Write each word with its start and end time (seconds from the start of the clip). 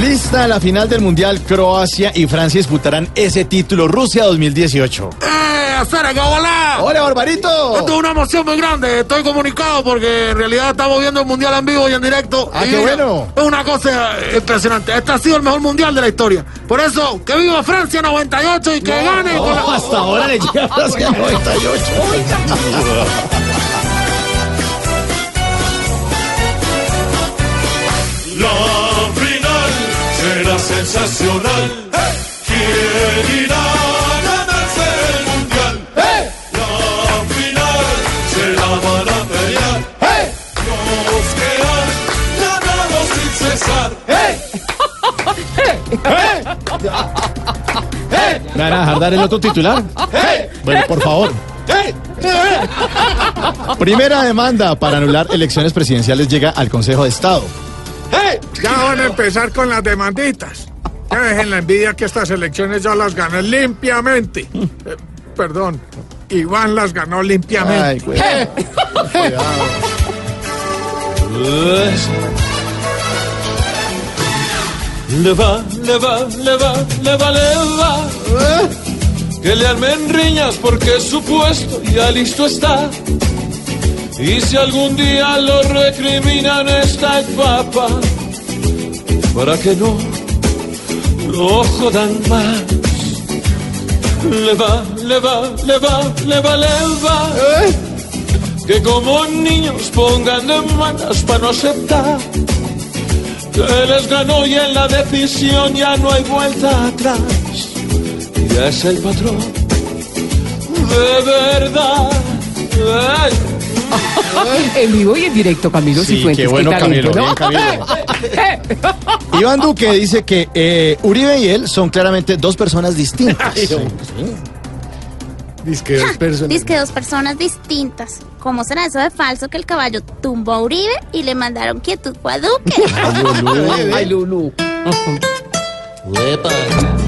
Lista 0.00 0.48
la 0.48 0.58
final 0.58 0.88
del 0.88 1.00
Mundial, 1.02 1.40
Croacia 1.42 2.10
y 2.14 2.26
Francia 2.26 2.58
disputarán 2.58 3.08
ese 3.14 3.44
título, 3.44 3.86
Rusia 3.88 4.24
2018. 4.24 5.10
¡Eh, 5.22 5.74
hacer 5.78 6.06
hola! 6.18 6.78
¡Hola, 6.80 7.02
Barbarito! 7.02 7.76
Esto 7.78 7.92
es 7.92 7.98
una 7.98 8.10
emoción 8.12 8.44
muy 8.46 8.56
grande. 8.56 9.00
Estoy 9.00 9.22
comunicado 9.22 9.84
porque 9.84 10.30
en 10.30 10.38
realidad 10.38 10.70
estamos 10.70 10.98
viendo 11.00 11.20
el 11.20 11.26
mundial 11.26 11.54
en 11.58 11.66
vivo 11.66 11.88
y 11.88 11.92
en 11.92 12.00
directo. 12.02 12.50
Ah, 12.54 12.64
Y 12.66 12.70
qué 12.70 12.78
bueno. 12.80 13.28
Es 13.36 13.42
una 13.42 13.62
cosa 13.62 14.12
impresionante. 14.34 14.96
Este 14.96 15.12
ha 15.12 15.18
sido 15.18 15.36
el 15.36 15.42
mejor 15.42 15.60
mundial 15.60 15.94
de 15.94 16.00
la 16.00 16.08
historia. 16.08 16.44
Por 16.66 16.80
eso, 16.80 17.20
que 17.24 17.36
viva 17.36 17.62
Francia 17.62 18.00
98 18.02 18.76
y 18.76 18.80
que 18.80 19.04
gane. 19.04 19.36
con 19.36 19.54
la- 19.54 19.64
Oh, 19.64 19.70
hasta 19.72 19.98
ahora 19.98 20.26
le 20.26 20.38
llega 20.38 20.68
Francia 20.68 21.10
98. 21.10 21.84
Sensacional. 30.84 31.90
¿Quién 32.46 33.44
irá 33.44 33.62
a 33.62 34.20
ganarse 34.28 34.86
el 35.08 35.22
mundial? 35.26 35.74
La 35.94 36.68
final 37.34 37.84
se 38.32 38.44
la 38.52 38.66
van 38.66 39.08
a 39.08 39.18
pelear. 39.30 39.78
Los 41.06 41.26
que 41.38 41.50
han 41.70 41.88
ganado 42.42 42.98
sin 43.14 43.30
cesar. 43.30 43.90
¿Me 48.54 48.62
van 48.62 48.72
a 48.72 48.80
dejar 48.80 48.98
dar 49.00 49.12
el 49.14 49.20
otro 49.20 49.38
titular? 49.40 49.82
Bueno, 50.64 50.82
por 50.88 51.00
favor. 51.00 51.32
Primera 53.78 54.22
demanda 54.22 54.74
para 54.74 54.98
anular 54.98 55.28
elecciones 55.32 55.72
presidenciales 55.72 56.28
llega 56.28 56.50
al 56.50 56.68
Consejo 56.68 57.04
de 57.04 57.08
Estado. 57.08 57.44
Ya 58.62 58.70
van 58.70 59.00
a 59.00 59.06
empezar 59.06 59.50
con 59.52 59.68
las 59.68 59.82
demanditas. 59.82 60.71
Ya 61.12 61.20
dejen 61.20 61.50
la 61.50 61.58
envidia 61.58 61.94
que 61.94 62.06
estas 62.06 62.30
elecciones 62.30 62.82
yo 62.82 62.94
las 62.94 63.14
gané 63.14 63.42
limpiamente. 63.42 64.48
Eh, 64.84 64.96
perdón, 65.36 65.80
Iván 66.28 66.74
las 66.74 66.92
ganó 66.92 67.22
limpiamente. 67.22 67.82
Ay, 67.82 68.00
güey. 68.00 68.20
Le 75.22 75.32
va, 75.34 75.62
le 75.84 75.98
va, 75.98 76.26
le 76.42 76.56
va, 76.56 76.72
le 77.02 77.16
va, 77.16 77.30
le 77.30 77.54
va. 77.78 78.08
Que 79.42 79.54
le 79.54 79.66
armen 79.66 80.08
riñas 80.08 80.56
porque 80.56 80.98
su 81.00 81.22
puesto 81.22 81.82
ya 81.82 82.10
listo 82.10 82.46
está. 82.46 82.88
Y 84.18 84.40
si 84.40 84.56
algún 84.56 84.96
día 84.96 85.36
lo 85.38 85.62
recriminan 85.64 86.66
está 86.68 87.20
el 87.20 87.26
papa. 87.34 87.88
Para 89.34 89.58
que 89.58 89.76
no 89.76 89.98
lo 91.28 91.64
jodan 91.64 92.20
más. 92.28 92.62
Le 94.30 94.54
va, 94.54 94.84
le 95.04 95.18
va, 95.18 95.50
le 95.66 95.78
va, 95.78 96.12
le 96.26 96.40
va, 96.40 96.56
le 96.56 96.68
va. 97.04 97.30
Que 98.66 98.82
como 98.82 99.24
niños 99.26 99.90
pongan 99.94 100.46
demandas 100.46 101.22
para 101.22 101.38
no 101.40 101.48
aceptar 101.48 102.18
que 103.52 103.86
les 103.86 104.08
ganó 104.08 104.46
y 104.46 104.54
en 104.54 104.72
la 104.72 104.88
decisión 104.88 105.74
ya 105.74 105.96
no 105.96 106.10
hay 106.10 106.22
vuelta 106.24 106.86
atrás. 106.86 107.18
Ya 108.54 108.68
es 108.68 108.84
el 108.84 108.98
patrón 108.98 109.62
de 110.92 111.32
verdad. 111.32 112.10
Ay, 113.18 113.32
En 114.76 114.92
vivo 114.92 115.16
y 115.16 115.24
en 115.24 115.34
directo, 115.34 115.70
Camilo 115.70 116.02
Sí, 116.02 116.16
Cifuentes. 116.16 116.44
qué 116.44 116.50
bueno, 116.50 116.70
talento, 116.70 117.12
Camilo, 117.12 117.34
¿no? 117.34 117.48
bien, 117.48 117.80
Camilo. 117.80 117.86
Iván 119.40 119.60
Duque 119.60 119.92
dice 119.92 120.22
que 120.24 120.48
eh, 120.54 120.98
Uribe 121.02 121.38
y 121.38 121.48
él 121.48 121.68
son 121.68 121.90
claramente 121.90 122.36
dos 122.36 122.56
personas 122.56 122.96
distintas. 122.96 123.54
Dice 125.64 125.84
que 125.84 125.98
dos 125.98 126.16
personas. 126.16 126.48
Dice 126.48 126.64
que 126.64 126.76
dos 126.78 126.90
personas 126.90 127.38
distintas. 127.38 128.20
¿Cómo 128.40 128.64
será 128.64 128.86
eso 128.86 128.98
de 128.98 129.10
falso 129.10 129.48
que 129.48 129.56
el 129.56 129.64
caballo 129.66 130.02
tumbó 130.20 130.52
a 130.52 130.62
Uribe 130.62 130.92
y 131.12 131.22
le 131.22 131.34
mandaron 131.36 131.78
quietud 131.80 132.16
a 132.24 132.38
Duque? 132.38 132.82
Ay, 133.94 134.06
Lulu. 134.06 134.52
Iván 136.06 137.01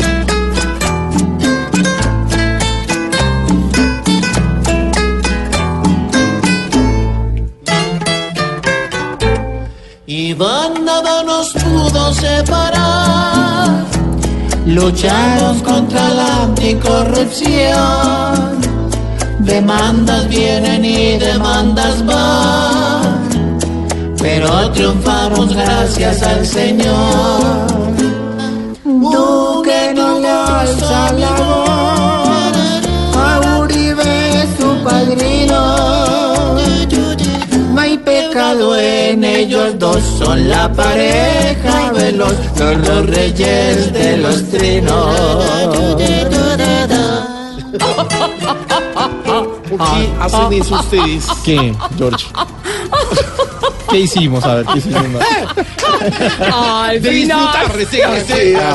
separar. 12.12 13.84
Luchamos 14.66 15.62
contra 15.62 16.10
la 16.10 16.42
anticorrupción. 16.44 18.60
Demandas 19.40 20.28
vienen 20.28 20.84
y 20.84 21.18
demandas 21.18 22.06
van. 22.06 23.58
Pero 24.18 24.70
triunfamos 24.70 25.52
gracias 25.54 26.22
al 26.22 26.46
Señor. 26.46 27.66
Duque 28.84 29.92
no 29.94 30.20
la 30.20 30.64
voz. 31.38 31.63
Ellos 39.34 39.78
dos, 39.78 40.02
son 40.18 40.48
la 40.48 40.72
pareja 40.72 41.92
veloz, 41.92 42.34
los 42.58 42.86
dos 42.86 43.06
reyes 43.06 43.92
de 43.92 44.16
los 44.18 44.48
trinos. 44.50 45.20
¿Qué 49.74 50.14
hacen 50.20 50.52
eso 50.52 50.76
ustedes? 50.76 51.26
¿Qué, 51.44 51.74
George? 51.98 52.26
¿Qué 53.90 54.00
hicimos? 54.00 54.44
A 54.44 54.56
ver, 54.56 54.66
¿qué 54.66 54.78
hicimos? 54.78 55.04
Al 56.52 57.00
final, 57.00 57.86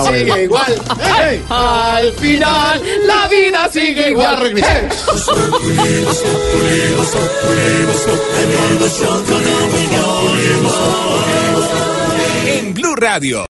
sigue 0.05 0.43
igual. 0.43 0.81
al 1.49 2.11
final, 2.13 2.81
la 3.05 3.27
vida 3.27 3.69
sigue 3.71 4.09
igual. 4.09 4.53
En 12.45 12.73
Blue 12.73 12.95
Radio. 12.95 13.45